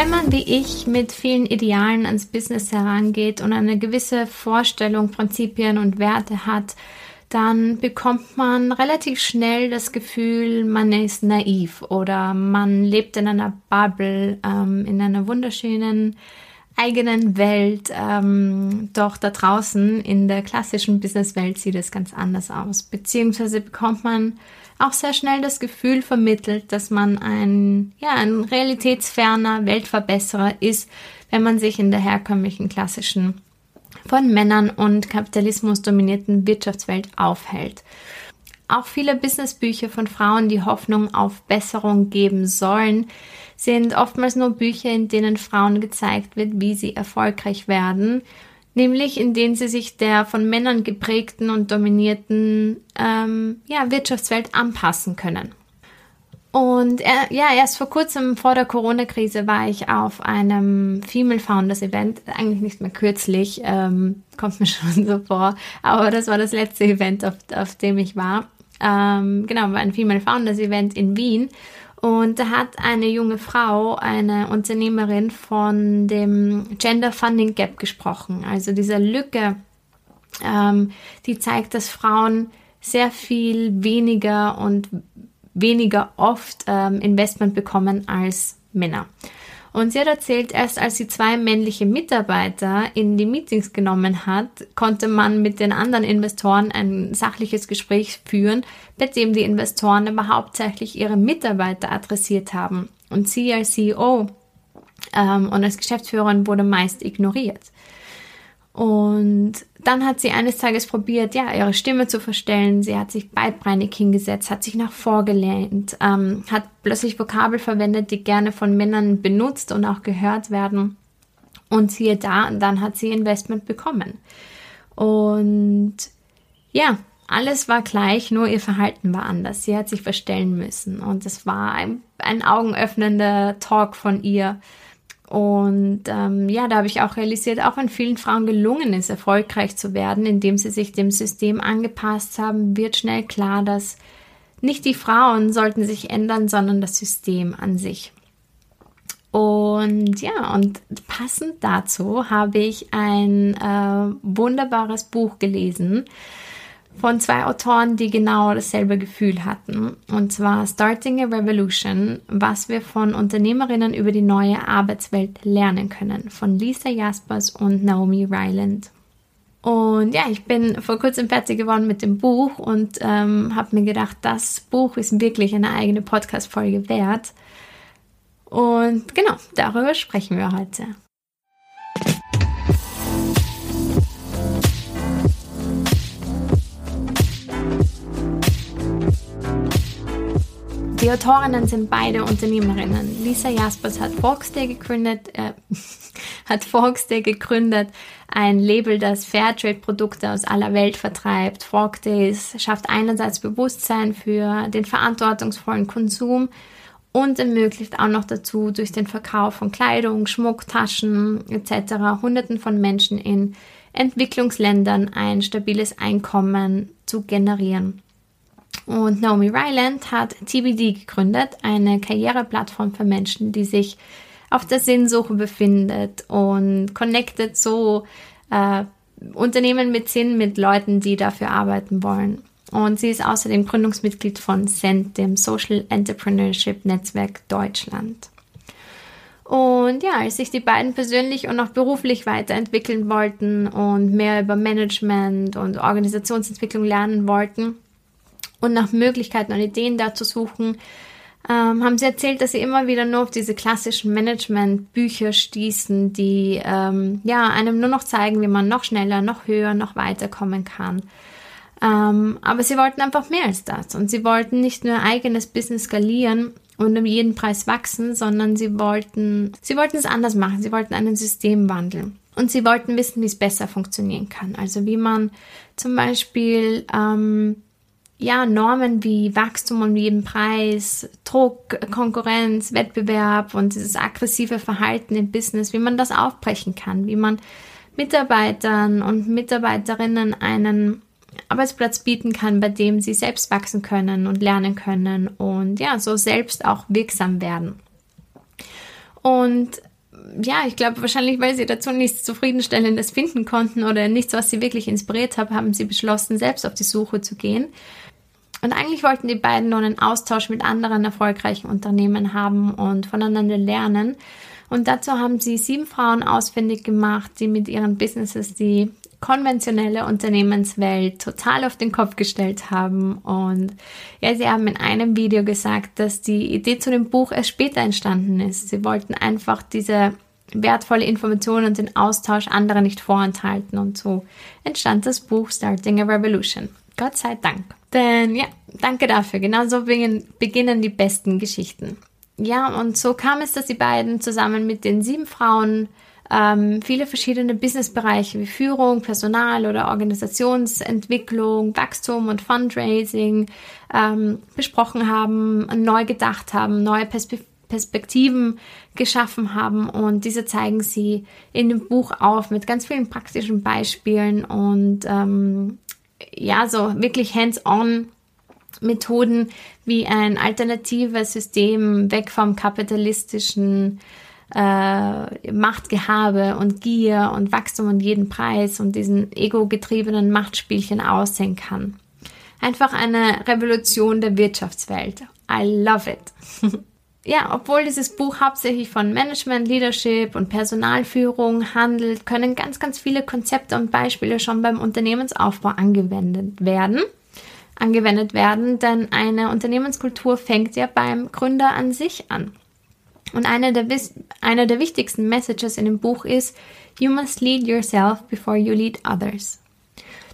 [0.00, 5.76] Wenn man wie ich mit vielen Idealen ans Business herangeht und eine gewisse Vorstellung, Prinzipien
[5.76, 6.74] und Werte hat,
[7.28, 13.52] dann bekommt man relativ schnell das Gefühl, man ist naiv oder man lebt in einer
[13.68, 16.16] Bubble, ähm, in einer wunderschönen
[16.76, 17.90] eigenen Welt.
[17.92, 22.84] Ähm, doch da draußen in der klassischen Businesswelt sieht es ganz anders aus.
[22.84, 24.38] Beziehungsweise bekommt man
[24.80, 30.88] auch sehr schnell das Gefühl vermittelt, dass man ein, ja, ein realitätsferner Weltverbesserer ist,
[31.30, 33.40] wenn man sich in der herkömmlichen klassischen
[34.08, 37.84] von Männern und Kapitalismus dominierten Wirtschaftswelt aufhält.
[38.68, 43.08] Auch viele Businessbücher von Frauen, die Hoffnung auf Besserung geben sollen,
[43.56, 48.22] sind oftmals nur Bücher, in denen Frauen gezeigt wird, wie sie erfolgreich werden
[48.74, 55.54] nämlich indem sie sich der von Männern geprägten und dominierten ähm, ja, Wirtschaftswelt anpassen können.
[56.52, 61.80] Und äh, ja, erst vor kurzem vor der Corona-Krise war ich auf einem Female Founders
[61.80, 66.52] Event, eigentlich nicht mehr kürzlich, ähm, kommt mir schon so vor, aber das war das
[66.52, 68.48] letzte Event, auf, auf dem ich war.
[68.80, 71.50] Ähm, genau, war ein Female Founders Event in Wien
[72.00, 78.44] und da hat eine junge Frau, eine Unternehmerin von dem Gender Funding Gap gesprochen.
[78.48, 79.56] Also dieser Lücke,
[80.42, 80.92] ähm,
[81.26, 84.88] die zeigt, dass Frauen sehr viel weniger und
[85.52, 89.06] weniger oft ähm, Investment bekommen als Männer.
[89.72, 94.48] Und sie hat erzählt, erst als sie zwei männliche Mitarbeiter in die Meetings genommen hat,
[94.74, 98.66] konnte man mit den anderen Investoren ein sachliches Gespräch führen,
[98.98, 102.88] bei dem die Investoren aber hauptsächlich ihre Mitarbeiter adressiert haben.
[103.10, 104.26] Und sie als CEO
[105.14, 107.70] ähm, und als Geschäftsführerin wurde meist ignoriert.
[108.72, 109.52] Und
[109.84, 112.82] dann hat sie eines Tages probiert, ja, ihre Stimme zu verstellen.
[112.82, 118.22] Sie hat sich beidbeinig hingesetzt, hat sich nach vorgelehnt, ähm, hat plötzlich Vokabel verwendet, die
[118.24, 120.96] gerne von Männern benutzt und auch gehört werden.
[121.68, 124.18] Und siehe da, dann hat sie Investment bekommen.
[124.96, 125.96] Und
[126.72, 126.98] ja,
[127.28, 129.62] alles war gleich, nur ihr Verhalten war anders.
[129.62, 131.00] Sie hat sich verstellen müssen.
[131.00, 134.60] Und es war ein, ein augenöffnender Talk von ihr
[135.30, 139.76] und ähm, ja, da habe ich auch realisiert, auch wenn vielen Frauen gelungen ist, erfolgreich
[139.76, 143.96] zu werden, indem sie sich dem System angepasst haben, wird schnell klar, dass
[144.60, 148.12] nicht die Frauen sollten sich ändern, sondern das System an sich.
[149.30, 156.06] Und ja, und passend dazu habe ich ein äh, wunderbares Buch gelesen
[156.98, 159.96] von zwei Autoren, die genau dasselbe Gefühl hatten.
[160.10, 166.30] Und zwar Starting a Revolution, was wir von Unternehmerinnen über die neue Arbeitswelt lernen können,
[166.30, 168.90] von Lisa Jaspers und Naomi Ryland.
[169.62, 173.84] Und ja, ich bin vor kurzem fertig geworden mit dem Buch und ähm, habe mir
[173.84, 177.32] gedacht, das Buch ist wirklich eine eigene Podcast-Folge wert.
[178.46, 180.86] Und genau, darüber sprechen wir heute.
[191.02, 193.24] Die Autorinnen sind beide Unternehmerinnen.
[193.24, 195.54] Lisa Jaspers hat Foxday gegründet, äh,
[196.44, 197.88] hat Foxday gegründet,
[198.28, 201.62] ein Label, das Fairtrade-Produkte aus aller Welt vertreibt.
[201.62, 206.50] Foxdays schafft einerseits Bewusstsein für den verantwortungsvollen Konsum
[207.12, 211.94] und ermöglicht auch noch dazu durch den Verkauf von Kleidung, Schmuck, Taschen etc.
[212.20, 213.54] Hunderten von Menschen in
[213.94, 218.02] Entwicklungsländern ein stabiles Einkommen zu generieren.
[218.86, 223.96] Und Naomi Ryland hat TBD gegründet, eine Karriereplattform für Menschen, die sich
[224.50, 228.04] auf der Sinnsuche befindet und connected so
[228.50, 228.84] äh,
[229.34, 232.42] Unternehmen mit Sinn mit Leuten, die dafür arbeiten wollen.
[232.72, 238.30] Und sie ist außerdem Gründungsmitglied von SEND, dem Social Entrepreneurship Netzwerk Deutschland.
[239.44, 244.54] Und ja, als sich die beiden persönlich und auch beruflich weiterentwickeln wollten und mehr über
[244.54, 247.74] Management und Organisationsentwicklung lernen wollten,
[248.60, 250.78] und nach Möglichkeiten und Ideen dazu suchen,
[251.48, 256.60] ähm, haben sie erzählt, dass sie immer wieder nur auf diese klassischen Management-Bücher stießen, die
[256.62, 260.64] ähm, ja einem nur noch zeigen, wie man noch schneller, noch höher, noch weiter kommen
[260.64, 261.02] kann.
[261.82, 263.94] Ähm, aber sie wollten einfach mehr als das.
[263.94, 268.78] Und sie wollten nicht nur eigenes Business skalieren und um jeden Preis wachsen, sondern sie
[268.78, 270.62] wollten, sie wollten es anders machen.
[270.62, 272.12] Sie wollten einen Systemwandel.
[272.36, 274.54] Und sie wollten wissen, wie es besser funktionieren kann.
[274.56, 275.30] Also wie man
[275.76, 277.62] zum Beispiel ähm,
[278.20, 285.32] ja, Normen wie Wachstum um jeden Preis, Druck, Konkurrenz, Wettbewerb und dieses aggressive Verhalten im
[285.32, 287.38] Business, wie man das aufbrechen kann, wie man
[287.96, 291.00] Mitarbeitern und Mitarbeiterinnen einen
[291.48, 296.16] Arbeitsplatz bieten kann, bei dem sie selbst wachsen können und lernen können und ja, so
[296.16, 297.80] selbst auch wirksam werden.
[299.22, 299.80] Und
[300.42, 304.60] ja, ich glaube wahrscheinlich, weil sie dazu nichts Zufriedenstellendes finden konnten oder nichts, was sie
[304.60, 307.68] wirklich inspiriert hat, haben sie beschlossen, selbst auf die Suche zu gehen.
[308.62, 313.56] Und eigentlich wollten die beiden nur einen Austausch mit anderen erfolgreichen Unternehmen haben und voneinander
[313.56, 314.16] lernen.
[314.68, 318.90] Und dazu haben sie sieben Frauen ausfindig gemacht, die mit ihren Businesses die
[319.20, 323.18] konventionelle Unternehmenswelt total auf den Kopf gestellt haben.
[323.18, 323.74] Und
[324.20, 327.80] ja, sie haben in einem Video gesagt, dass die Idee zu dem Buch erst später
[327.80, 328.68] entstanden ist.
[328.68, 330.14] Sie wollten einfach diese
[330.52, 333.78] wertvolle Information und den Austausch anderer nicht vorenthalten.
[333.78, 334.24] Und so
[334.64, 336.68] entstand das Buch Starting a Revolution.
[336.96, 337.79] Gott sei Dank.
[337.92, 338.44] Denn ja,
[338.80, 339.40] danke dafür.
[339.40, 341.96] Genau so beginnen die besten Geschichten.
[342.36, 345.88] Ja, und so kam es, dass die beiden zusammen mit den sieben Frauen
[346.30, 353.46] ähm, viele verschiedene Businessbereiche wie Führung, Personal oder Organisationsentwicklung, Wachstum und Fundraising
[353.92, 358.58] ähm, besprochen haben, neu gedacht haben, neue Perspektiven Perspektiven
[358.96, 364.44] geschaffen haben und diese zeigen sie in dem Buch auf mit ganz vielen praktischen Beispielen
[364.44, 365.78] und ähm,
[366.34, 368.08] ja, so wirklich hands-on
[368.80, 369.48] Methoden,
[369.84, 374.00] wie ein alternatives System weg vom kapitalistischen
[374.54, 381.96] äh, Machtgehabe und Gier und Wachstum um jeden Preis und diesen ego-getriebenen Machtspielchen aussehen kann.
[382.60, 385.22] Einfach eine Revolution der Wirtschaftswelt.
[385.50, 386.80] I love it.
[387.24, 393.22] ja, obwohl dieses Buch hauptsächlich von Management, Leadership und Personalführung handelt, können ganz, ganz viele
[393.22, 397.02] Konzepte und Beispiele schon beim Unternehmensaufbau angewendet werden.
[397.78, 402.52] Angewendet werden, denn eine Unternehmenskultur fängt ja beim Gründer an sich an.
[403.32, 403.86] Und eine der,
[404.40, 406.56] eine der wichtigsten Messages in dem Buch ist,
[406.98, 409.60] you must lead yourself before you lead others.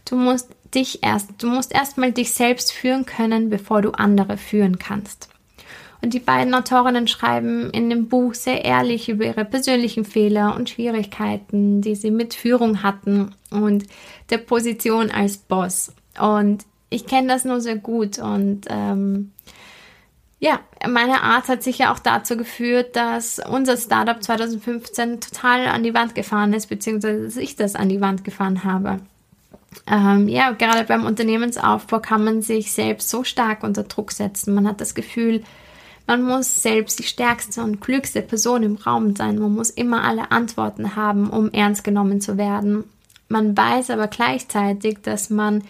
[0.09, 4.79] Du musst dich erst, du musst erstmal dich selbst führen können, bevor du andere führen
[4.79, 5.29] kannst.
[6.02, 10.70] Und die beiden Autorinnen schreiben in dem Buch sehr ehrlich über ihre persönlichen Fehler und
[10.70, 13.84] Schwierigkeiten, die sie mit Führung hatten und
[14.31, 15.93] der Position als Boss.
[16.20, 19.32] Und ich kenne das nur sehr gut und ähm,
[20.38, 25.94] ja, meine Art hat sicher auch dazu geführt, dass unser Startup 2015 total an die
[25.94, 29.00] Wand gefahren ist, beziehungsweise dass ich das an die Wand gefahren habe.
[29.87, 34.54] Ähm, ja, gerade beim Unternehmensaufbau kann man sich selbst so stark unter Druck setzen.
[34.54, 35.43] Man hat das Gefühl,
[36.06, 39.38] man muss selbst die stärkste und klügste Person im Raum sein.
[39.38, 42.85] Man muss immer alle Antworten haben, um ernst genommen zu werden.
[43.29, 45.64] Man weiß aber gleichzeitig, dass man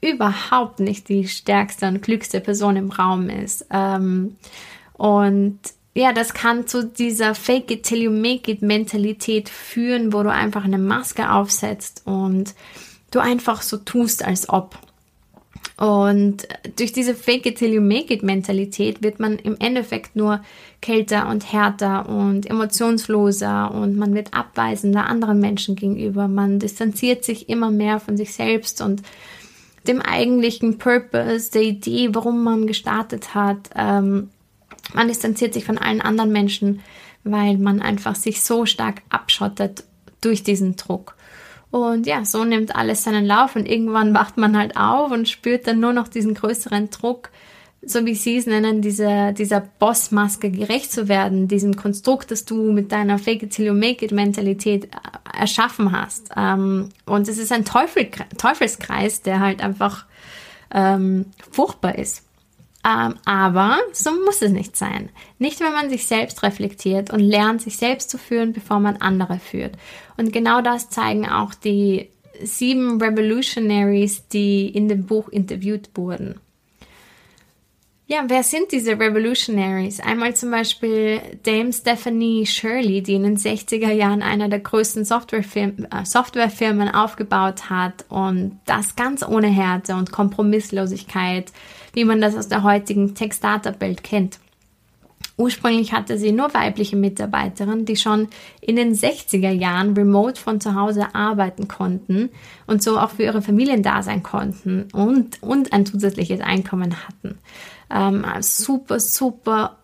[0.00, 3.66] überhaupt nicht die stärkste und klügste Person im Raum ist.
[3.70, 4.36] Ähm,
[4.92, 5.58] und
[5.94, 10.30] ja, das kann zu dieser Fake it till you make it Mentalität führen, wo du
[10.30, 12.54] einfach eine Maske aufsetzt und
[13.10, 14.78] du einfach so tust, als ob.
[15.78, 20.40] Und durch diese Fake it till you make it Mentalität wird man im Endeffekt nur
[20.80, 26.26] kälter und härter und emotionsloser und man wird abweisender anderen Menschen gegenüber.
[26.26, 29.02] Man distanziert sich immer mehr von sich selbst und
[29.86, 33.70] dem eigentlichen Purpose, der Idee, warum man gestartet hat.
[33.76, 34.30] Ähm,
[34.94, 36.80] man distanziert sich von allen anderen Menschen,
[37.22, 39.84] weil man einfach sich so stark abschottet
[40.20, 41.14] durch diesen Druck.
[41.70, 45.66] Und ja, so nimmt alles seinen Lauf und irgendwann wacht man halt auf und spürt
[45.66, 47.30] dann nur noch diesen größeren Druck,
[47.82, 52.72] so wie sie es nennen, dieser, dieser Bossmaske gerecht zu werden, diesem Konstrukt, das du
[52.72, 56.30] mit deiner Fake it till you make it Mentalität äh, erschaffen hast.
[56.36, 58.08] Ähm, und es ist ein Teufel,
[58.38, 60.06] Teufelskreis, der halt einfach
[60.72, 62.27] ähm, furchtbar ist.
[62.88, 65.10] Ähm, aber so muss es nicht sein.
[65.38, 69.38] Nicht, wenn man sich selbst reflektiert und lernt, sich selbst zu führen, bevor man andere
[69.38, 69.76] führt.
[70.16, 72.08] Und genau das zeigen auch die
[72.42, 76.40] sieben Revolutionaries, die in dem Buch interviewt wurden.
[78.10, 80.00] Ja, wer sind diese Revolutionaries?
[80.00, 85.92] Einmal zum Beispiel Dame Stephanie Shirley, die in den 60er Jahren einer der größten Softwarefirmen,
[85.92, 91.52] äh, Softwarefirmen aufgebaut hat und das ganz ohne Härte und Kompromisslosigkeit,
[91.92, 94.38] wie man das aus der heutigen Tech-Startup-Welt kennt.
[95.36, 98.28] Ursprünglich hatte sie nur weibliche Mitarbeiterinnen, die schon
[98.62, 102.30] in den 60er Jahren remote von zu Hause arbeiten konnten
[102.66, 107.38] und so auch für ihre Familien da sein konnten und, und ein zusätzliches Einkommen hatten.
[107.90, 109.76] Ähm, super, super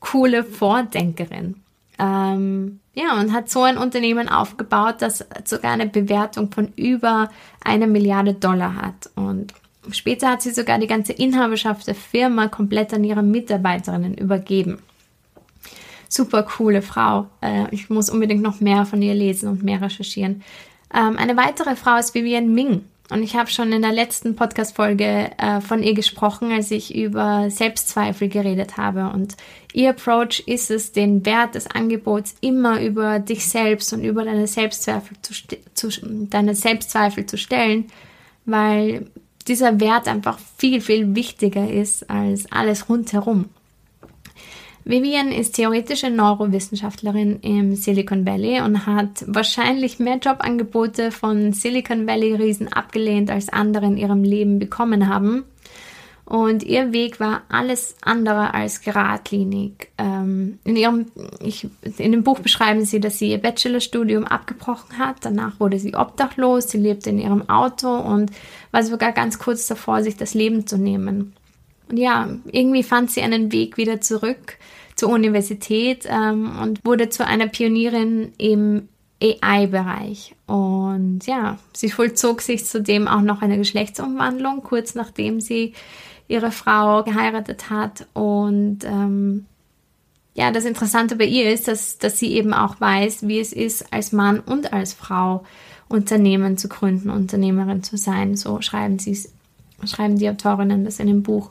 [0.00, 1.56] coole Vordenkerin.
[1.98, 7.30] Ähm, ja, und hat so ein Unternehmen aufgebaut, das sogar eine Bewertung von über
[7.64, 9.10] einer Milliarde Dollar hat.
[9.14, 9.54] Und
[9.90, 14.78] Später hat sie sogar die ganze Inhaberschaft der Firma komplett an ihre Mitarbeiterinnen übergeben.
[16.08, 17.26] Super coole Frau.
[17.40, 20.42] Äh, ich muss unbedingt noch mehr von ihr lesen und mehr recherchieren.
[20.94, 22.84] Ähm, eine weitere Frau ist Vivian Ming.
[23.12, 27.50] Und ich habe schon in der letzten Podcast-Folge äh, von ihr gesprochen, als ich über
[27.50, 29.10] Selbstzweifel geredet habe.
[29.12, 29.36] Und
[29.74, 34.46] ihr Approach ist es, den Wert des Angebots immer über dich selbst und über deine
[34.46, 35.34] Selbstzweifel zu,
[35.74, 35.90] zu,
[36.30, 37.88] deine Selbstzweifel zu stellen,
[38.46, 39.10] weil
[39.46, 43.50] dieser Wert einfach viel, viel wichtiger ist als alles rundherum.
[44.84, 52.34] Vivian ist theoretische Neurowissenschaftlerin im Silicon Valley und hat wahrscheinlich mehr Jobangebote von Silicon Valley
[52.34, 55.44] Riesen abgelehnt, als andere in ihrem Leben bekommen haben.
[56.24, 59.88] Und ihr Weg war alles andere als geradlinig.
[59.98, 61.06] Ähm, in, ihrem,
[61.40, 65.16] ich, in dem Buch beschreiben sie, dass sie ihr Bachelorstudium abgebrochen hat.
[65.22, 68.30] Danach wurde sie obdachlos, sie lebte in ihrem Auto und
[68.70, 71.34] war sogar ganz kurz davor, sich das Leben zu nehmen.
[71.92, 74.56] Ja, irgendwie fand sie einen Weg wieder zurück
[74.96, 78.88] zur Universität ähm, und wurde zu einer Pionierin im
[79.22, 80.34] AI-Bereich.
[80.46, 85.74] Und ja, sie vollzog sich zudem auch noch eine Geschlechtsumwandlung, kurz nachdem sie
[86.28, 88.06] ihre Frau geheiratet hat.
[88.14, 89.46] Und ähm,
[90.34, 93.92] ja, das Interessante bei ihr ist, dass, dass sie eben auch weiß, wie es ist,
[93.92, 95.44] als Mann und als Frau
[95.88, 98.34] Unternehmen zu gründen, Unternehmerin zu sein.
[98.34, 99.18] So schreiben sie
[99.84, 101.50] schreiben die Autorinnen das in dem Buch.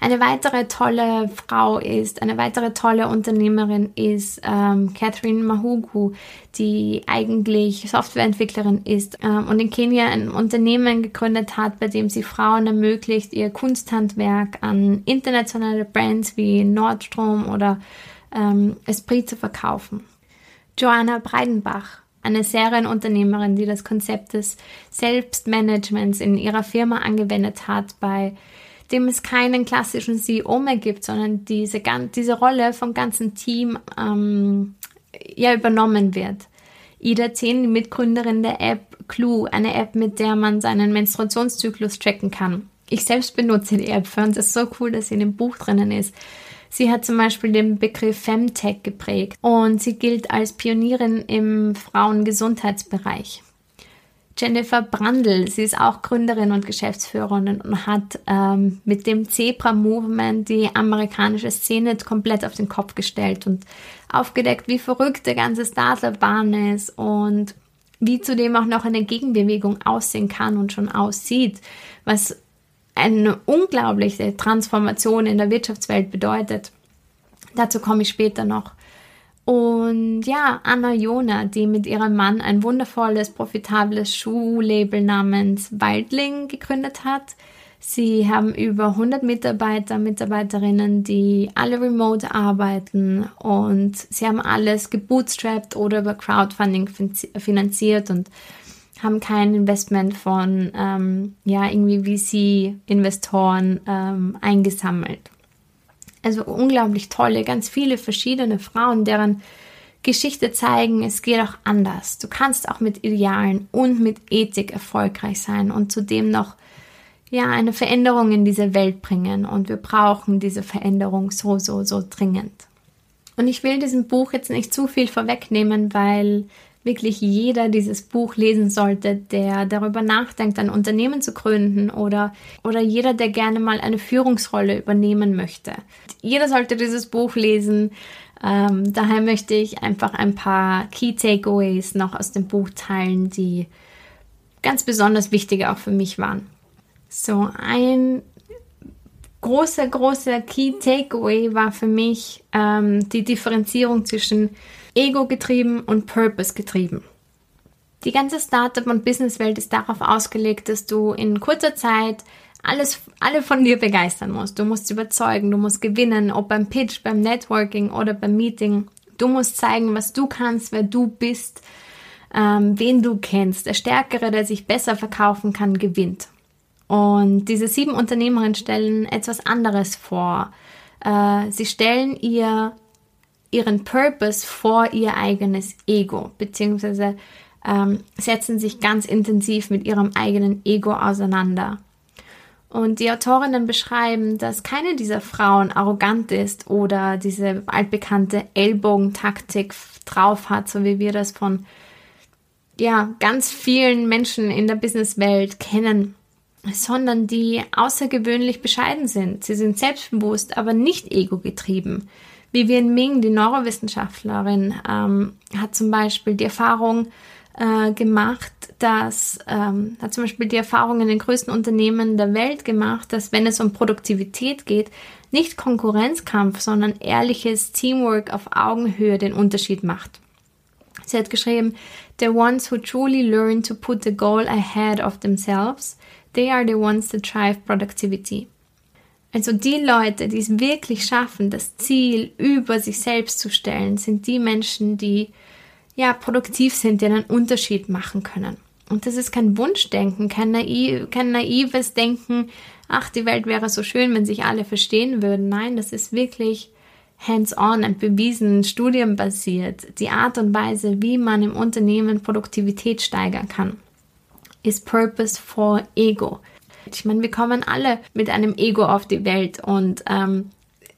[0.00, 6.12] Eine weitere tolle Frau ist, eine weitere tolle Unternehmerin ist ähm, Catherine Mahugu,
[6.56, 12.24] die eigentlich Softwareentwicklerin ist ähm, und in Kenia ein Unternehmen gegründet hat, bei dem sie
[12.24, 17.80] Frauen ermöglicht, ihr Kunsthandwerk an internationale Brands wie Nordstrom oder
[18.34, 20.04] ähm, Esprit zu verkaufen.
[20.76, 24.56] Joanna Breidenbach eine Serienunternehmerin, die das Konzept des
[24.90, 28.34] Selbstmanagements in ihrer Firma angewendet hat, bei
[28.92, 31.82] dem es keinen klassischen CEO mehr gibt, sondern diese,
[32.14, 34.74] diese Rolle vom ganzen Team ähm,
[35.34, 36.48] ja übernommen wird.
[37.00, 42.30] Ida 10, die Mitgründerin der App Clue, eine App, mit der man seinen Menstruationszyklus tracken
[42.30, 42.68] kann.
[42.88, 45.56] Ich selbst benutze die App, für uns ist so cool, dass sie in dem Buch
[45.56, 46.14] drinnen ist.
[46.68, 53.42] Sie hat zum Beispiel den Begriff Femtech geprägt und sie gilt als Pionierin im Frauengesundheitsbereich.
[54.42, 60.48] Jennifer Brandl, sie ist auch Gründerin und Geschäftsführerin und hat ähm, mit dem Zebra Movement
[60.48, 63.64] die amerikanische Szene komplett auf den Kopf gestellt und
[64.10, 67.54] aufgedeckt, wie verrückt der ganze Startup-Bahn ist und
[68.00, 71.60] wie zudem auch noch eine Gegenbewegung aussehen kann und schon aussieht,
[72.04, 72.36] was
[72.96, 76.72] eine unglaubliche Transformation in der Wirtschaftswelt bedeutet.
[77.54, 78.72] Dazu komme ich später noch.
[79.44, 87.04] Und ja, Anna Jona, die mit ihrem Mann ein wundervolles, profitables Schuhlabel namens Waldling gegründet
[87.04, 87.34] hat.
[87.80, 95.74] Sie haben über 100 Mitarbeiter, Mitarbeiterinnen, die alle remote arbeiten und sie haben alles gebootstrapped
[95.74, 96.88] oder über Crowdfunding
[97.36, 98.30] finanziert und
[99.02, 105.32] haben kein Investment von ähm, ja irgendwie VC-Investoren ähm, eingesammelt.
[106.22, 109.42] Also unglaublich tolle, ganz viele verschiedene Frauen, deren
[110.02, 112.18] Geschichte zeigen, es geht auch anders.
[112.18, 116.56] Du kannst auch mit Idealen und mit Ethik erfolgreich sein und zudem noch
[117.30, 119.44] ja eine Veränderung in diese Welt bringen.
[119.44, 122.52] Und wir brauchen diese Veränderung so, so, so dringend.
[123.36, 126.44] Und ich will diesem Buch jetzt nicht zu viel vorwegnehmen, weil
[126.84, 132.32] wirklich jeder dieses Buch lesen sollte, der darüber nachdenkt, ein Unternehmen zu gründen oder,
[132.64, 135.72] oder jeder, der gerne mal eine Führungsrolle übernehmen möchte.
[136.22, 137.90] Jeder sollte dieses Buch lesen.
[138.42, 143.66] Ähm, daher möchte ich einfach ein paar Key Takeaways noch aus dem Buch teilen, die
[144.62, 146.46] ganz besonders wichtig auch für mich waren.
[147.08, 148.22] So, ein
[149.42, 154.50] großer, großer Key Takeaway war für mich ähm, die Differenzierung zwischen
[154.94, 157.02] Ego getrieben und Purpose getrieben.
[158.04, 162.24] Die ganze Startup- und Businesswelt ist darauf ausgelegt, dass du in kurzer Zeit
[162.62, 164.58] alles, alle von dir begeistern musst.
[164.58, 168.88] Du musst überzeugen, du musst gewinnen, ob beim Pitch, beim Networking oder beim Meeting.
[169.18, 171.62] Du musst zeigen, was du kannst, wer du bist,
[172.34, 173.66] ähm, wen du kennst.
[173.66, 176.28] Der Stärkere, der sich besser verkaufen kann, gewinnt.
[176.88, 180.52] Und diese sieben Unternehmerinnen stellen etwas anderes vor.
[181.00, 182.72] Äh, sie stellen ihr
[183.52, 187.16] ihren Purpose vor ihr eigenes Ego, beziehungsweise
[187.64, 191.78] ähm, setzen sich ganz intensiv mit ihrem eigenen Ego auseinander.
[192.68, 199.74] Und die Autorinnen beschreiben, dass keine dieser Frauen arrogant ist oder diese altbekannte Ellbogentaktik
[200.06, 201.66] drauf hat, so wie wir das von
[202.80, 206.14] ja, ganz vielen Menschen in der Businesswelt kennen,
[206.72, 209.44] sondern die außergewöhnlich bescheiden sind.
[209.44, 212.08] Sie sind selbstbewusst, aber nicht ego-getrieben.
[212.52, 217.08] Vivian Ming, die Neurowissenschaftlerin, ähm, hat zum Beispiel die Erfahrung
[217.56, 222.64] äh, gemacht, dass, ähm, hat zum Beispiel die Erfahrung in den größten Unternehmen der Welt
[222.64, 224.90] gemacht, dass wenn es um Produktivität geht,
[225.30, 230.20] nicht Konkurrenzkampf, sondern ehrliches Teamwork auf Augenhöhe den Unterschied macht.
[231.06, 231.74] Sie hat geschrieben,
[232.20, 235.96] The ones who truly learn to put the goal ahead of themselves,
[236.34, 238.48] they are the ones that drive productivity.
[239.32, 244.26] Also die Leute, die es wirklich schaffen, das Ziel über sich selbst zu stellen, sind
[244.26, 245.30] die Menschen, die
[245.96, 248.58] ja produktiv sind, die einen Unterschied machen können.
[248.90, 252.50] Und das ist kein Wunschdenken, kein, naiv, kein naives Denken,
[252.88, 255.48] ach, die Welt wäre so schön, wenn sich alle verstehen würden.
[255.48, 256.70] Nein, das ist wirklich
[257.26, 259.98] hands-on und bewiesen, studienbasiert.
[259.98, 263.78] Die Art und Weise, wie man im Unternehmen Produktivität steigern kann,
[264.62, 266.40] ist Purpose for Ego.
[266.94, 270.50] Ich meine, wir kommen alle mit einem Ego auf die Welt und ähm,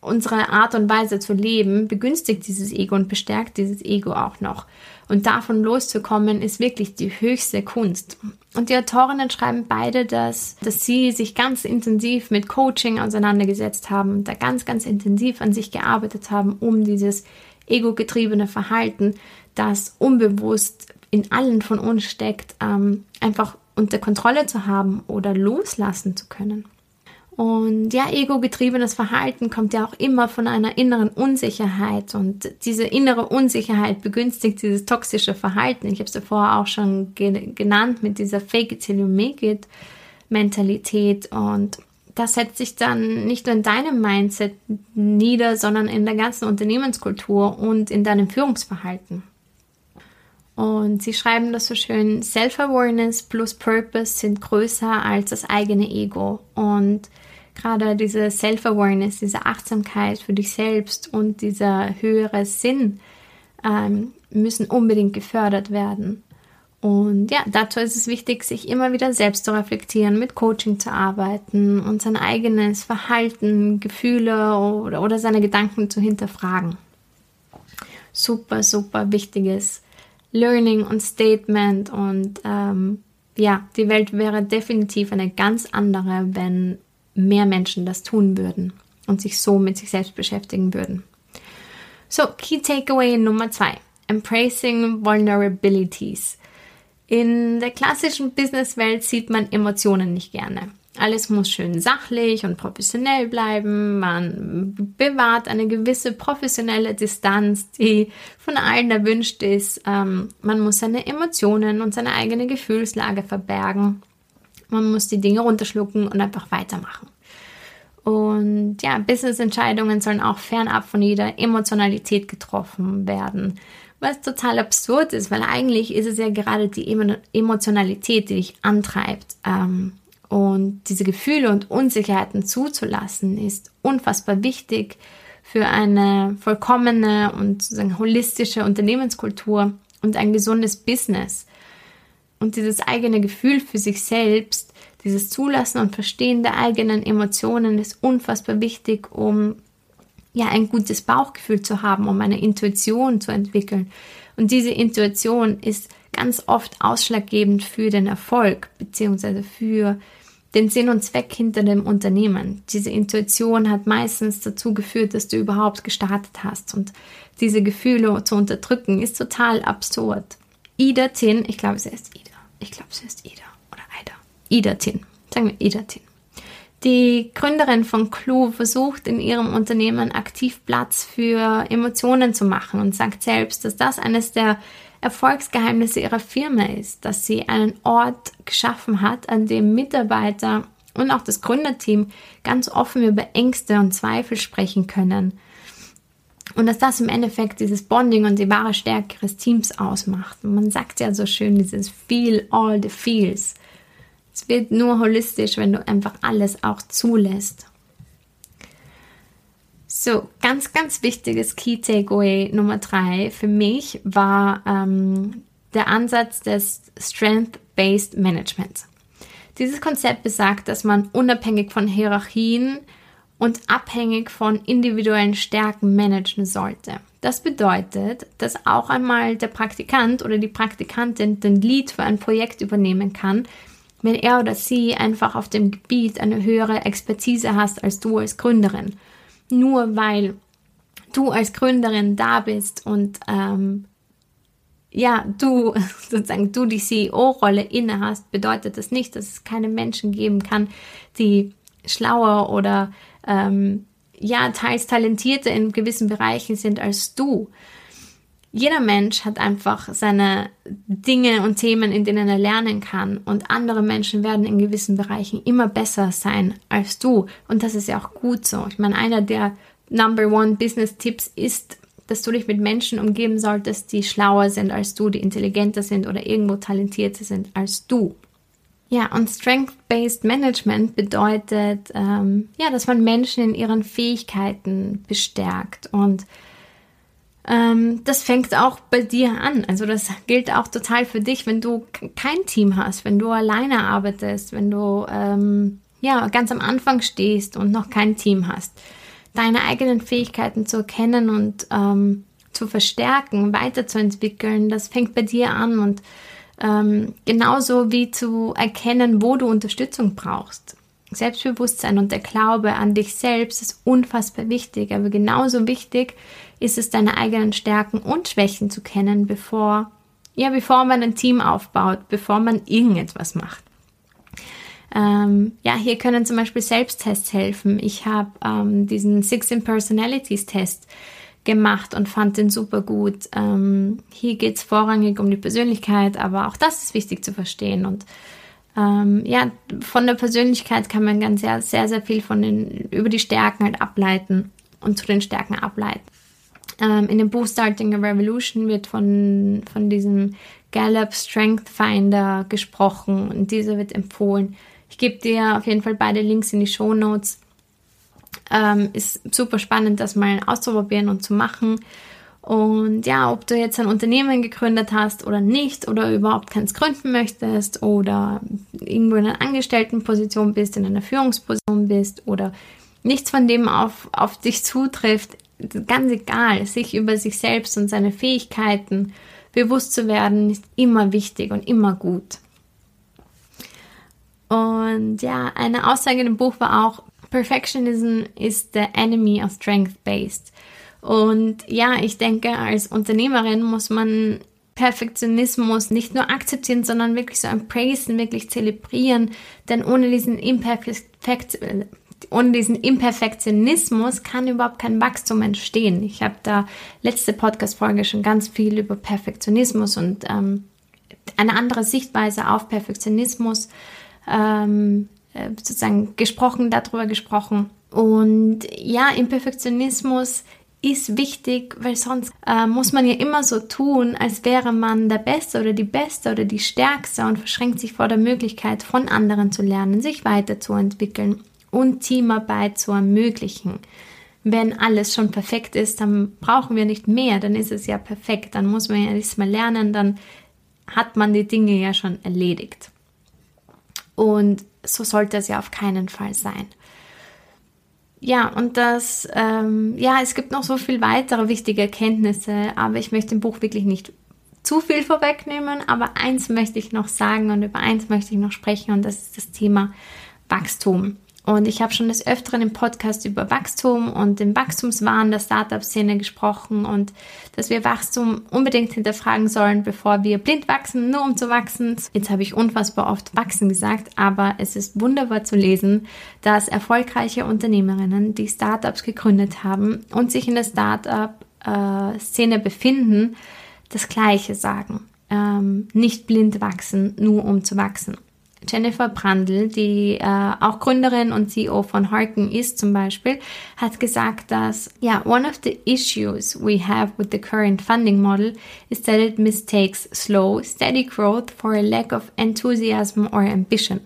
[0.04, 4.66] unsere Art und Weise zu leben begünstigt dieses Ego und bestärkt dieses Ego auch noch.
[5.08, 8.16] Und davon loszukommen, ist wirklich die höchste Kunst.
[8.54, 14.24] Und die Autorinnen schreiben beide, dass, dass sie sich ganz intensiv mit Coaching auseinandergesetzt haben,
[14.24, 17.24] da ganz, ganz intensiv an sich gearbeitet haben, um dieses
[17.66, 19.14] ego-getriebene Verhalten,
[19.54, 26.16] das unbewusst in allen von uns steckt, ähm, einfach unter Kontrolle zu haben oder loslassen
[26.16, 26.64] zu können.
[27.36, 33.26] Und ja, ego-getriebenes Verhalten kommt ja auch immer von einer inneren Unsicherheit und diese innere
[33.26, 35.88] Unsicherheit begünstigt dieses toxische Verhalten.
[35.88, 39.44] Ich habe es ja auch schon ge genannt mit dieser Fake it till you make
[39.44, 39.66] it
[40.28, 41.78] Mentalität und
[42.14, 44.54] das setzt sich dann nicht nur in deinem Mindset
[44.94, 49.24] nieder, sondern in der ganzen Unternehmenskultur und in deinem Führungsverhalten.
[50.56, 56.40] Und sie schreiben das so schön, Self-Awareness plus Purpose sind größer als das eigene Ego.
[56.54, 57.10] Und
[57.54, 63.00] gerade diese Self-Awareness, diese Achtsamkeit für dich selbst und dieser höhere Sinn
[63.64, 66.22] ähm, müssen unbedingt gefördert werden.
[66.80, 70.92] Und ja, dazu ist es wichtig, sich immer wieder selbst zu reflektieren, mit Coaching zu
[70.92, 76.76] arbeiten und sein eigenes Verhalten, Gefühle oder, oder seine Gedanken zu hinterfragen.
[78.12, 79.80] Super, super wichtiges
[80.34, 83.04] Learning und Statement und ähm,
[83.36, 86.78] ja, die Welt wäre definitiv eine ganz andere, wenn
[87.14, 88.72] mehr Menschen das tun würden
[89.06, 91.04] und sich so mit sich selbst beschäftigen würden.
[92.08, 93.78] So, Key Takeaway Nummer zwei.
[94.08, 96.36] Embracing Vulnerabilities.
[97.06, 100.70] In der klassischen Businesswelt sieht man Emotionen nicht gerne.
[100.96, 103.98] Alles muss schön sachlich und professionell bleiben.
[103.98, 109.82] Man bewahrt eine gewisse professionelle Distanz, die von allen erwünscht ist.
[109.86, 114.02] Ähm, man muss seine Emotionen und seine eigene Gefühlslage verbergen.
[114.68, 117.08] Man muss die Dinge runterschlucken und einfach weitermachen.
[118.04, 123.58] Und ja, Business-Entscheidungen sollen auch fernab von jeder Emotionalität getroffen werden.
[123.98, 126.86] Was total absurd ist, weil eigentlich ist es ja gerade die
[127.32, 129.36] Emotionalität, die dich antreibt.
[129.46, 129.94] Ähm,
[130.28, 134.96] und diese Gefühle und Unsicherheiten zuzulassen, ist unfassbar wichtig
[135.42, 141.46] für eine vollkommene und sozusagen holistische Unternehmenskultur und ein gesundes Business.
[142.40, 144.72] Und dieses eigene Gefühl für sich selbst,
[145.04, 149.56] dieses Zulassen und Verstehen der eigenen Emotionen ist unfassbar wichtig, um
[150.32, 153.92] ja ein gutes Bauchgefühl zu haben, um eine Intuition zu entwickeln.
[154.36, 159.98] Und diese Intuition ist ganz oft ausschlaggebend für den Erfolg beziehungsweise für
[160.54, 162.62] den Sinn und Zweck hinter dem Unternehmen.
[162.70, 166.74] Diese Intuition hat meistens dazu geführt, dass du überhaupt gestartet hast.
[166.74, 166.92] Und
[167.40, 170.24] diese Gefühle zu unterdrücken, ist total absurd.
[170.76, 172.30] Ida Tin, ich glaube, sie heißt Ida.
[172.60, 174.12] Ich glaube, sie ist Ida oder Ida.
[174.48, 175.00] Ida Tin.
[175.32, 176.02] Sagen wir Ida Tin.
[176.84, 182.94] Die Gründerin von Clue versucht in ihrem Unternehmen aktiv Platz für Emotionen zu machen und
[182.94, 184.58] sagt selbst, dass das eines der
[185.04, 191.22] Erfolgsgeheimnisse ihrer Firma ist, dass sie einen Ort geschaffen hat, an dem Mitarbeiter und auch
[191.22, 192.10] das Gründerteam
[192.42, 195.38] ganz offen über Ängste und Zweifel sprechen können.
[196.54, 200.38] Und dass das im Endeffekt dieses Bonding und die wahre Stärke ihres Teams ausmacht.
[200.42, 203.54] Und man sagt ja so schön, dieses Feel all the feels.
[204.32, 207.66] Es wird nur holistisch, wenn du einfach alles auch zulässt.
[210.04, 216.82] So, ganz, ganz wichtiges Key Takeaway Nummer drei für mich war ähm, der Ansatz des
[217.00, 218.86] Strength-Based Managements.
[219.56, 222.80] Dieses Konzept besagt, dass man unabhängig von Hierarchien
[223.38, 227.00] und abhängig von individuellen Stärken managen sollte.
[227.22, 232.60] Das bedeutet, dass auch einmal der Praktikant oder die Praktikantin den Lead für ein Projekt
[232.60, 233.48] übernehmen kann,
[234.02, 238.36] wenn er oder sie einfach auf dem Gebiet eine höhere Expertise hast als du als
[238.36, 238.96] Gründerin.
[239.58, 240.34] Nur weil
[241.12, 243.86] du als Gründerin da bist und ähm,
[244.90, 245.74] ja, du
[246.08, 250.68] sozusagen du die CEO-Rolle inne hast, bedeutet das nicht, dass es keine Menschen geben kann,
[251.18, 251.52] die
[251.86, 252.92] schlauer oder
[253.26, 253.86] ähm,
[254.18, 257.50] ja, teils talentierter in gewissen Bereichen sind als du.
[258.56, 263.18] Jeder Mensch hat einfach seine Dinge und Themen, in denen er lernen kann.
[263.24, 267.26] Und andere Menschen werden in gewissen Bereichen immer besser sein als du.
[267.48, 268.64] Und das ist ja auch gut so.
[268.68, 269.56] Ich meine, einer der
[269.90, 274.70] Number One Business Tipps ist, dass du dich mit Menschen umgeben solltest, die schlauer sind
[274.70, 278.14] als du, die intelligenter sind oder irgendwo talentierter sind als du.
[278.88, 285.88] Ja, und Strength-Based Management bedeutet, ähm, ja, dass man Menschen in ihren Fähigkeiten bestärkt.
[285.90, 286.24] Und
[287.46, 289.64] ähm, das fängt auch bei dir an.
[289.66, 293.84] Also das gilt auch total für dich, wenn du kein Team hast, wenn du alleine
[293.84, 298.72] arbeitest, wenn du ähm, ja ganz am Anfang stehst und noch kein Team hast.
[299.34, 305.80] Deine eigenen Fähigkeiten zu erkennen und ähm, zu verstärken, weiterzuentwickeln, das fängt bei dir an
[305.80, 306.02] und
[306.60, 310.76] ähm, genauso wie zu erkennen, wo du Unterstützung brauchst.
[311.14, 316.14] Selbstbewusstsein und der Glaube an dich selbst ist unfassbar wichtig, aber genauso wichtig
[316.60, 319.90] ist es, deine eigenen Stärken und Schwächen zu kennen, bevor,
[320.34, 323.64] ja, bevor man ein Team aufbaut, bevor man irgendetwas macht.
[324.94, 327.80] Ähm, ja, hier können zum Beispiel Selbsttests helfen.
[327.82, 330.86] Ich habe ähm, diesen Six Personalities Test
[331.42, 333.28] gemacht und fand den super gut.
[333.34, 337.86] Ähm, hier geht es vorrangig um die Persönlichkeit, aber auch das ist wichtig zu verstehen.
[337.86, 338.06] Und
[338.76, 343.08] ähm, ja, von der Persönlichkeit kann man ganz sehr, sehr, sehr viel von den, über
[343.08, 346.02] die Stärken halt ableiten und zu den Stärken ableiten.
[346.80, 350.34] Ähm, in dem Buch Starting a Revolution wird von, von diesem
[350.72, 354.56] Gallup Strength Finder gesprochen und dieser wird empfohlen.
[354.90, 357.40] Ich gebe dir auf jeden Fall beide Links in die Show Notes.
[358.50, 361.80] Ähm, ist super spannend, das mal auszuprobieren und zu machen.
[362.44, 367.10] Und ja, ob du jetzt ein Unternehmen gegründet hast oder nicht oder überhaupt keins gründen
[367.10, 372.52] möchtest oder irgendwo in einer Angestelltenposition bist, in einer Führungsposition bist oder
[373.02, 375.38] nichts von dem auf, auf dich zutrifft,
[375.86, 379.14] ganz egal, sich über sich selbst und seine Fähigkeiten
[379.52, 382.40] bewusst zu werden, ist immer wichtig und immer gut.
[384.48, 390.52] Und ja, eine Aussage in dem Buch war auch, Perfectionism is the enemy of strength-based.
[391.04, 394.38] Und ja, ich denke, als Unternehmerin muss man
[394.74, 399.32] Perfektionismus nicht nur akzeptieren, sondern wirklich so embracen, wirklich zelebrieren.
[399.68, 401.58] Denn ohne diesen, Imperfekt,
[402.30, 406.02] ohne diesen Imperfektionismus kann überhaupt kein Wachstum entstehen.
[406.02, 406.66] Ich habe da
[407.02, 410.64] letzte Podcast-Folge schon ganz viel über Perfektionismus und ähm,
[411.36, 413.68] eine andere Sichtweise auf Perfektionismus
[414.26, 417.68] ähm, äh, sozusagen gesprochen, darüber gesprochen.
[417.90, 420.44] Und ja, Imperfektionismus
[420.92, 425.18] ist wichtig, weil sonst äh, muss man ja immer so tun, als wäre man der
[425.18, 429.52] Beste oder die Beste oder die Stärkste und verschränkt sich vor der Möglichkeit, von anderen
[429.52, 433.78] zu lernen, sich weiterzuentwickeln und Teamarbeit zu ermöglichen.
[434.42, 438.54] Wenn alles schon perfekt ist, dann brauchen wir nicht mehr, dann ist es ja perfekt,
[438.54, 440.18] dann muss man ja nichts mehr lernen, dann
[440.86, 442.90] hat man die Dinge ja schon erledigt.
[444.16, 446.66] Und so sollte es ja auf keinen Fall sein.
[448.26, 453.12] Ja, und das, ähm, ja, es gibt noch so viel weitere wichtige Erkenntnisse, aber ich
[453.12, 454.14] möchte im Buch wirklich nicht
[454.62, 458.50] zu viel vorwegnehmen, aber eins möchte ich noch sagen und über eins möchte ich noch
[458.50, 459.92] sprechen und das ist das Thema
[460.48, 461.18] Wachstum.
[461.46, 466.16] Und ich habe schon des Öfteren im Podcast über Wachstum und den Wachstumswahn der Startup-Szene
[466.16, 467.12] gesprochen und
[467.54, 471.96] dass wir Wachstum unbedingt hinterfragen sollen, bevor wir blind wachsen, nur um zu wachsen.
[472.14, 476.06] Jetzt habe ich unfassbar oft wachsen gesagt, aber es ist wunderbar zu lesen,
[476.40, 483.36] dass erfolgreiche Unternehmerinnen, die Startups gegründet haben und sich in der Startup-Szene befinden,
[483.90, 485.00] das Gleiche sagen.
[485.28, 488.16] Ähm, nicht blind wachsen, nur um zu wachsen.
[488.68, 493.38] Jennifer Brandl, die äh, auch Gründerin und CEO von Harken ist zum Beispiel,
[493.76, 498.54] hat gesagt, dass ja, one of the issues we have with the current funding model
[498.88, 504.00] is that it mistakes slow, steady growth for a lack of enthusiasm or ambition.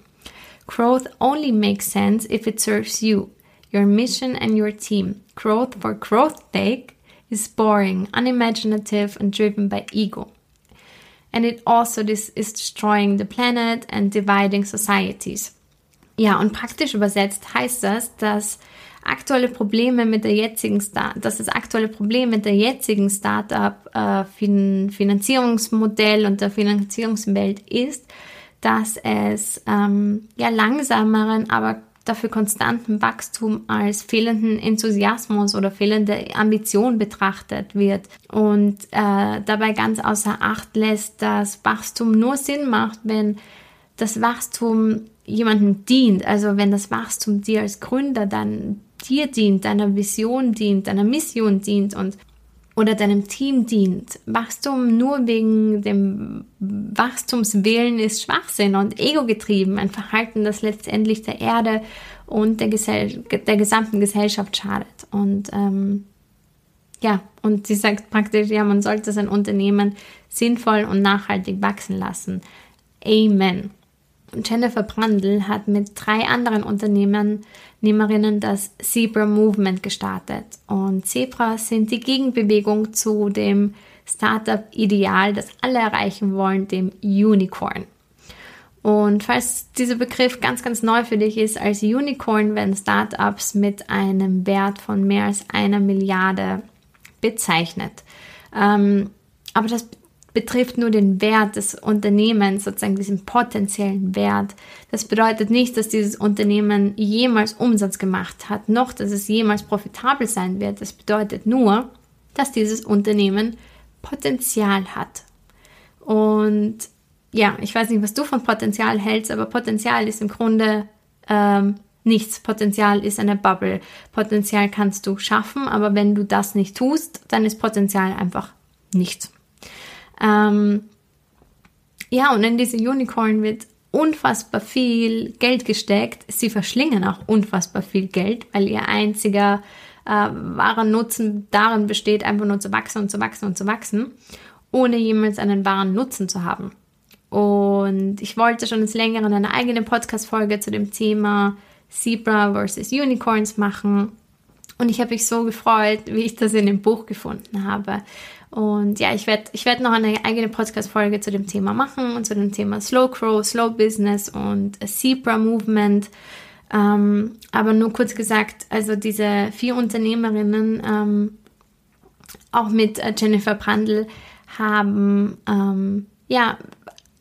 [0.67, 3.31] Growth only makes sense if it serves you.
[3.71, 5.23] your mission and your team.
[5.35, 6.99] Growth for growth's sake
[7.31, 10.33] is boring, unimaginative, and driven by ego.
[11.33, 15.55] And it also is destroying the planet and dividing societies.
[16.17, 18.59] Ja, und praktisch übersetzt heißt das, dass
[19.05, 24.25] aktuelle Probleme mit der jetzigen Start, dass das aktuelle Problem mit der jetzigen Startup äh,
[26.27, 28.07] und der Finanzierungswelt ist,
[28.61, 36.99] dass es ähm, ja langsameren, aber dafür konstanten Wachstum als fehlenden Enthusiasmus oder fehlende Ambition
[36.99, 38.09] betrachtet wird.
[38.31, 43.37] Und äh, dabei ganz außer Acht lässt, dass Wachstum nur Sinn macht, wenn
[43.97, 49.95] das Wachstum jemandem dient, also wenn das Wachstum dir als Gründer dann dir dient, deiner
[49.95, 52.17] Vision dient, deiner Mission dient und
[52.79, 54.21] oder deinem Team dient.
[54.25, 61.83] Wachstum nur wegen dem Wachstumswillen ist Schwachsinn und ego-getrieben, ein Verhalten, das letztendlich der Erde
[62.27, 65.09] und der, Gesell der gesamten Gesellschaft schadet.
[65.11, 66.05] Und ähm,
[67.01, 69.97] ja, und sie sagt praktisch, ja, man sollte sein Unternehmen
[70.29, 72.43] sinnvoll und nachhaltig wachsen lassen.
[73.05, 73.71] Amen.
[74.45, 80.45] Jennifer Brandl hat mit drei anderen Unternehmerinnen das Zebra Movement gestartet.
[80.67, 83.75] Und Zebras sind die Gegenbewegung zu dem
[84.07, 87.85] Startup-Ideal, das alle erreichen wollen, dem Unicorn.
[88.83, 93.91] Und falls dieser Begriff ganz, ganz neu für dich ist, als Unicorn werden Startups mit
[93.91, 96.63] einem Wert von mehr als einer Milliarde
[97.21, 97.93] bezeichnet.
[98.57, 99.11] Ähm,
[99.53, 99.89] aber das
[100.35, 104.55] betrifft nur den Wert des Unternehmens, sozusagen diesen potenziellen Wert.
[104.91, 110.27] Das bedeutet nicht, dass dieses Unternehmen jemals Umsatz gemacht hat, noch dass es jemals profitabel
[110.27, 110.81] sein wird.
[110.81, 111.91] Das bedeutet nur,
[112.35, 113.57] dass dieses Unternehmen
[114.03, 115.25] Potenzial hat.
[116.01, 116.79] Und
[117.33, 120.89] ja, ich weiß nicht, was du von Potenzial hältst, aber Potenzial ist im Grunde
[121.29, 122.41] ähm, nichts.
[122.41, 123.81] Potenzial ist eine Bubble.
[124.13, 128.53] Potenzial kannst du schaffen, aber wenn du das nicht tust, dann ist Potenzial einfach
[128.95, 129.33] nichts.
[130.21, 130.85] Ähm,
[132.11, 136.25] ja, und in diese Unicorn wird unfassbar viel Geld gesteckt.
[136.29, 139.63] Sie verschlingen auch unfassbar viel Geld, weil ihr einziger
[140.05, 144.13] äh, wahren Nutzen darin besteht, einfach nur zu wachsen und zu wachsen und zu wachsen,
[144.73, 146.73] ohne jemals einen wahren Nutzen zu haben.
[147.31, 151.57] Und ich wollte schon ins Längeren eine eigene Podcast-Folge zu dem Thema
[151.91, 154.13] Zebra versus Unicorns machen.
[154.79, 158.03] Und ich habe mich so gefreut, wie ich das in dem Buch gefunden habe.
[158.51, 162.25] Und ja, ich werde ich werd noch eine eigene Podcast-Folge zu dem Thema machen und
[162.25, 166.09] zu dem Thema Slow Crow, Slow Business und Zebra Movement.
[166.73, 171.39] Ähm, aber nur kurz gesagt, also diese vier Unternehmerinnen, ähm,
[172.53, 174.07] auch mit äh, Jennifer Brandl,
[174.59, 176.59] haben ähm, ja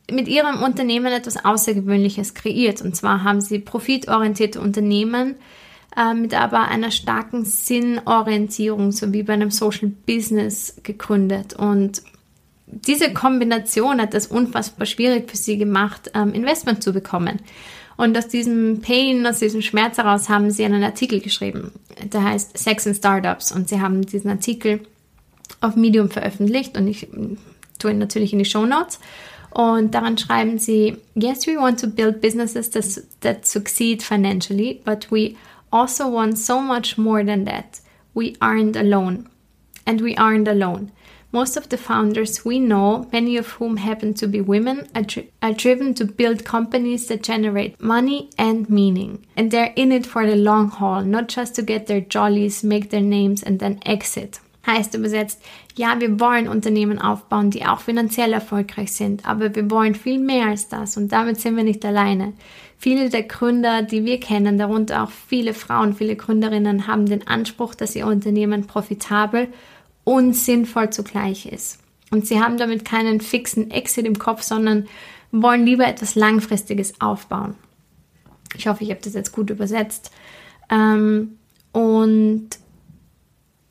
[0.09, 2.81] mit ihrem Unternehmen etwas Außergewöhnliches kreiert.
[2.81, 5.35] Und zwar haben sie profitorientierte Unternehmen
[5.97, 11.53] äh, mit aber einer starken Sinnorientierung, so wie bei einem Social Business gegründet.
[11.53, 12.03] Und
[12.67, 17.39] diese Kombination hat es unfassbar schwierig für sie gemacht, ähm, Investment zu bekommen.
[17.95, 21.71] Und aus diesem Pain, aus diesem Schmerz heraus haben sie einen Artikel geschrieben.
[22.13, 23.51] Der heißt Sex in Startups.
[23.51, 24.81] Und sie haben diesen Artikel
[25.61, 27.07] auf Medium veröffentlicht und ich
[27.79, 28.99] tue ihn natürlich in die Show Notes.
[29.49, 32.85] Und daran schreiben sie, yes, we want to build businesses that,
[33.21, 35.35] that succeed financially, but we
[35.77, 37.79] also want so much more than that.
[38.13, 39.29] We aren't alone.
[39.85, 40.91] And we aren't alone.
[41.31, 45.29] Most of the founders we know, many of whom happen to be women, are, dri-
[45.41, 49.25] are, driven to build companies that generate money and meaning.
[49.35, 52.89] And they're in it for the long haul, not just to get their jollies, make
[52.89, 54.39] their names, and then exit.
[54.65, 55.41] Heißt übersetzt,
[55.77, 60.47] ja, wir wollen Unternehmen aufbauen, die auch finanziell erfolgreich sind, aber wir wollen viel mehr
[60.47, 62.33] als das und damit sind wir nicht alleine.
[62.77, 67.73] Viele der Gründer, die wir kennen, darunter auch viele Frauen, viele Gründerinnen, haben den Anspruch,
[67.73, 69.47] dass ihr Unternehmen profitabel
[70.03, 71.79] und sinnvoll zugleich ist.
[72.11, 74.87] Und sie haben damit keinen fixen Exit im Kopf, sondern
[75.31, 77.55] wollen lieber etwas Langfristiges aufbauen.
[78.55, 80.11] Ich hoffe, ich habe das jetzt gut übersetzt.
[80.69, 81.37] Ähm,
[81.73, 82.49] und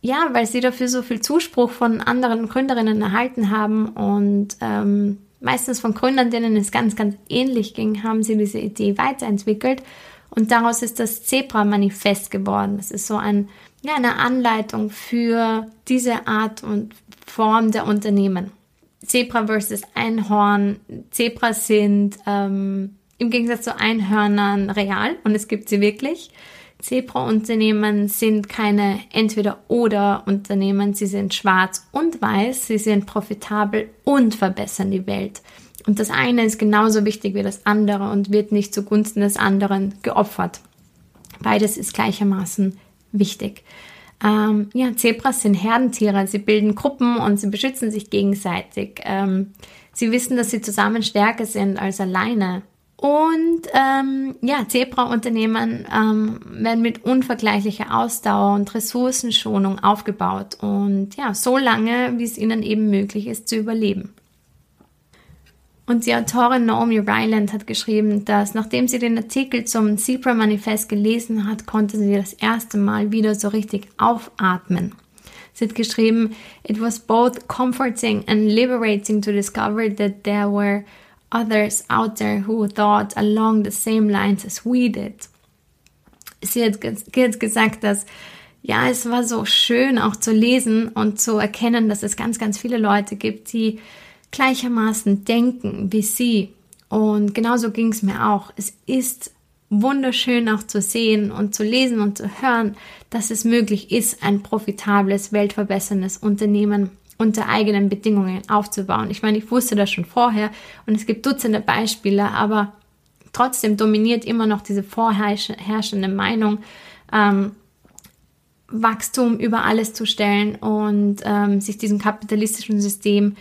[0.03, 5.81] ja, weil sie dafür so viel Zuspruch von anderen Gründerinnen erhalten haben und ähm, meistens
[5.81, 9.83] von Gründern, denen es ganz, ganz ähnlich ging, haben sie diese Idee weiterentwickelt
[10.31, 12.77] und daraus ist das Zebra-Manifest geworden.
[12.77, 13.49] Das ist so ein,
[13.83, 16.95] ja, eine Anleitung für diese Art und
[17.27, 18.53] Form der Unternehmen.
[19.05, 20.81] Zebra versus Einhorn.
[21.11, 26.31] Zebras sind ähm, im Gegensatz zu Einhörnern real und es gibt sie wirklich.
[26.79, 35.07] Zebra-Unternehmen sind keine Entweder-Oder-Unternehmen, sie sind schwarz und weiß, sie sind profitabel und verbessern die
[35.07, 35.43] Welt.
[35.87, 39.95] Und das eine ist genauso wichtig wie das andere und wird nicht zugunsten des anderen
[40.03, 40.61] geopfert.
[41.41, 42.79] Beides ist gleichermaßen
[43.13, 43.63] wichtig.
[44.25, 46.27] Ähm, ja, Zebras sind Herdentiere.
[46.27, 49.01] Sie bilden Gruppen und sie beschützen sich gegenseitig.
[49.05, 49.53] Ähm,
[49.93, 52.63] sie wissen, dass sie zusammen stärker sind als alleine.
[52.97, 61.59] Und ähm, ja, Zebra-Unternehmen ähm, werden mit unvergleichlicher Ausdauer und Ressourcenschonung aufgebaut und ja, so
[61.59, 64.15] lange, wie es ihnen eben möglich ist zu überleben.
[65.85, 70.89] Und die Autorin Naomi Ryland hat geschrieben, dass nachdem sie den Artikel zum Zebra Manifest
[70.89, 74.95] gelesen hat, konnte sie das erste Mal wieder so richtig aufatmen.
[75.53, 80.85] Sie hat geschrieben, it was both comforting and liberating to discover that there were
[81.33, 85.29] others out there who thought along the same lines as we did.
[86.43, 88.07] Sie hat, sie gesagt, dass
[88.63, 92.59] ja, es war so schön auch zu lesen und zu erkennen, dass es ganz, ganz
[92.59, 93.79] viele Leute gibt, die
[94.33, 96.51] gleichermaßen denken wie sie.
[96.89, 98.53] Und genauso ging es mir auch.
[98.57, 99.33] Es ist
[99.71, 102.77] wunderschön auch zu sehen und zu lesen und zu hören,
[103.11, 109.11] dass es möglich ist, ein profitables, weltverbesserndes Unternehmen unter eigenen Bedingungen aufzubauen.
[109.11, 110.51] Ich meine, ich wusste das schon vorher
[110.87, 112.73] und es gibt Dutzende Beispiele, aber
[113.33, 116.59] trotzdem dominiert immer noch diese vorherrschende Meinung,
[117.13, 117.53] ähm,
[118.69, 123.37] Wachstum über alles zu stellen und ähm, sich diesem kapitalistischen System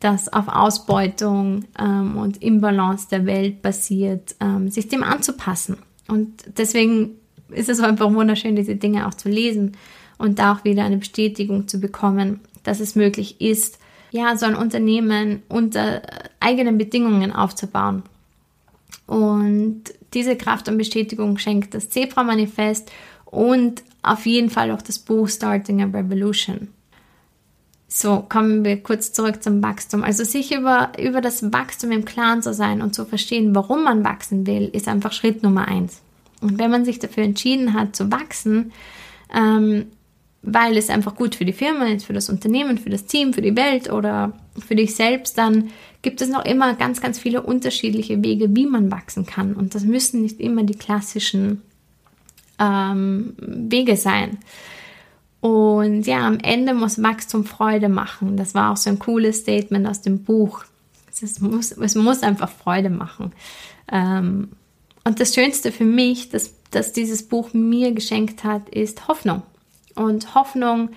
[0.00, 5.78] das auf Ausbeutung ähm, und Imbalance der Welt basiert, ähm, sich dem anzupassen.
[6.08, 7.12] Und deswegen
[7.48, 9.72] ist es einfach wunderschön, diese Dinge auch zu lesen
[10.18, 13.78] und da auch wieder eine Bestätigung zu bekommen, dass es möglich ist,
[14.10, 16.02] ja, so ein Unternehmen unter
[16.40, 18.02] eigenen Bedingungen aufzubauen.
[19.06, 19.82] Und
[20.14, 22.90] diese Kraft und Bestätigung schenkt das Zebra-Manifest
[23.24, 26.68] und auf jeden Fall auch das Buch Starting a Revolution.
[27.88, 30.02] So, kommen wir kurz zurück zum Wachstum.
[30.02, 34.04] Also sich über, über das Wachstum im Klaren zu sein und zu verstehen, warum man
[34.04, 36.00] wachsen will, ist einfach Schritt Nummer eins.
[36.40, 38.72] Und wenn man sich dafür entschieden hat zu wachsen,
[39.34, 39.86] ähm,
[40.46, 43.42] weil es einfach gut für die Firma ist, für das Unternehmen, für das Team, für
[43.42, 44.32] die Welt oder
[44.66, 45.70] für dich selbst, dann
[46.02, 49.54] gibt es noch immer ganz, ganz viele unterschiedliche Wege, wie man wachsen kann.
[49.54, 51.62] Und das müssen nicht immer die klassischen
[52.58, 54.38] ähm, Wege sein.
[55.40, 58.36] Und ja, am Ende muss Wachstum Freude machen.
[58.36, 60.64] Das war auch so ein cooles Statement aus dem Buch.
[61.10, 63.32] Es muss, es muss einfach Freude machen.
[63.90, 64.48] Ähm,
[65.04, 69.42] und das Schönste für mich, dass, dass dieses Buch mir geschenkt hat, ist Hoffnung.
[69.96, 70.90] Und Hoffnung,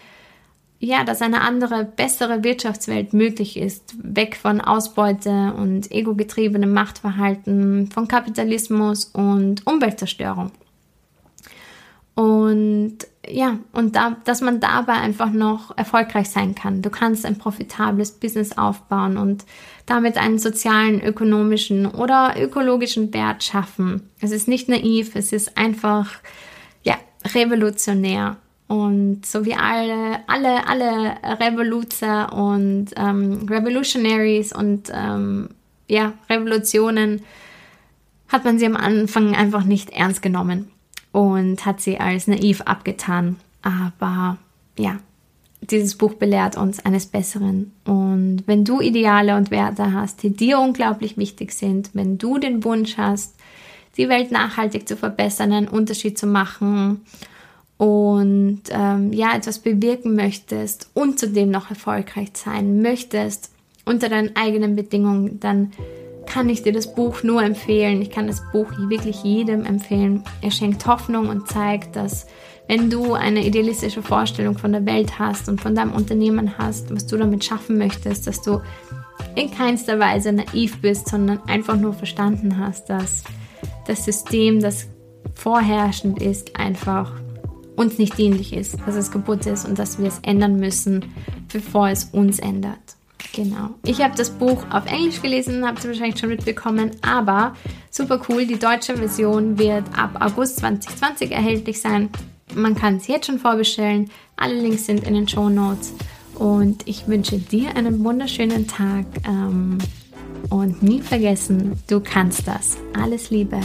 [0.80, 8.08] ja, dass eine andere, bessere Wirtschaftswelt möglich ist, weg von Ausbeute und egogetriebenem Machtverhalten, von
[8.08, 10.52] Kapitalismus und Umweltzerstörung.
[12.18, 12.98] Und
[13.30, 16.82] ja, und da, dass man dabei einfach noch erfolgreich sein kann.
[16.82, 19.46] Du kannst ein profitables Business aufbauen und
[19.86, 24.10] damit einen sozialen, ökonomischen oder ökologischen Wert schaffen.
[24.20, 26.12] Es ist nicht naiv, es ist einfach,
[26.84, 26.96] ja,
[27.36, 28.38] revolutionär.
[28.68, 35.50] Und so wie alle, alle, alle Revoluzer und ähm, Revolutionaries und ähm,
[35.88, 37.22] ja, Revolutionen
[38.28, 40.70] hat man sie am Anfang einfach nicht ernst genommen
[41.14, 43.38] und hat sie als naiv abgetan.
[43.62, 44.38] Aber
[44.78, 45.00] ja,
[45.62, 47.72] dieses Buch belehrt uns eines Besseren.
[47.86, 52.66] Und wenn du Ideale und Werte hast, die dir unglaublich wichtig sind, wenn du den
[52.66, 53.36] Wunsch hast,
[53.96, 57.02] die Welt nachhaltig zu verbessern, einen Unterschied zu machen
[57.78, 63.52] und ähm, ja, etwas bewirken möchtest und zudem noch erfolgreich sein möchtest
[63.86, 65.72] unter deinen eigenen Bedingungen, dann
[66.26, 68.02] kann ich dir das Buch nur empfehlen.
[68.02, 70.24] Ich kann das Buch wirklich jedem empfehlen.
[70.42, 72.28] Er schenkt Hoffnung und zeigt, dass
[72.68, 77.08] wenn du eine idealistische Vorstellung von der Welt hast und von deinem Unternehmen hast, was
[77.08, 78.60] du damit schaffen möchtest, dass du
[79.36, 83.24] in keinster Weise naiv bist, sondern einfach nur verstanden hast, dass
[83.88, 84.88] das System, das
[85.34, 87.14] vorherrschend ist, einfach
[87.78, 91.06] uns nicht dienlich ist, dass es kaputt ist und dass wir es ändern müssen,
[91.52, 92.80] bevor es uns ändert.
[93.34, 93.70] Genau.
[93.86, 97.54] Ich habe das Buch auf Englisch gelesen, habt ihr wahrscheinlich schon mitbekommen, aber
[97.92, 98.46] super cool.
[98.46, 102.10] Die deutsche Version wird ab August 2020 erhältlich sein.
[102.56, 104.10] Man kann es jetzt schon vorbestellen.
[104.38, 105.94] Alle Links sind in den Show Notes.
[106.36, 109.06] Und ich wünsche dir einen wunderschönen Tag.
[109.28, 109.78] Ähm,
[110.50, 112.78] und nie vergessen, du kannst das.
[112.94, 113.60] Alles Liebe.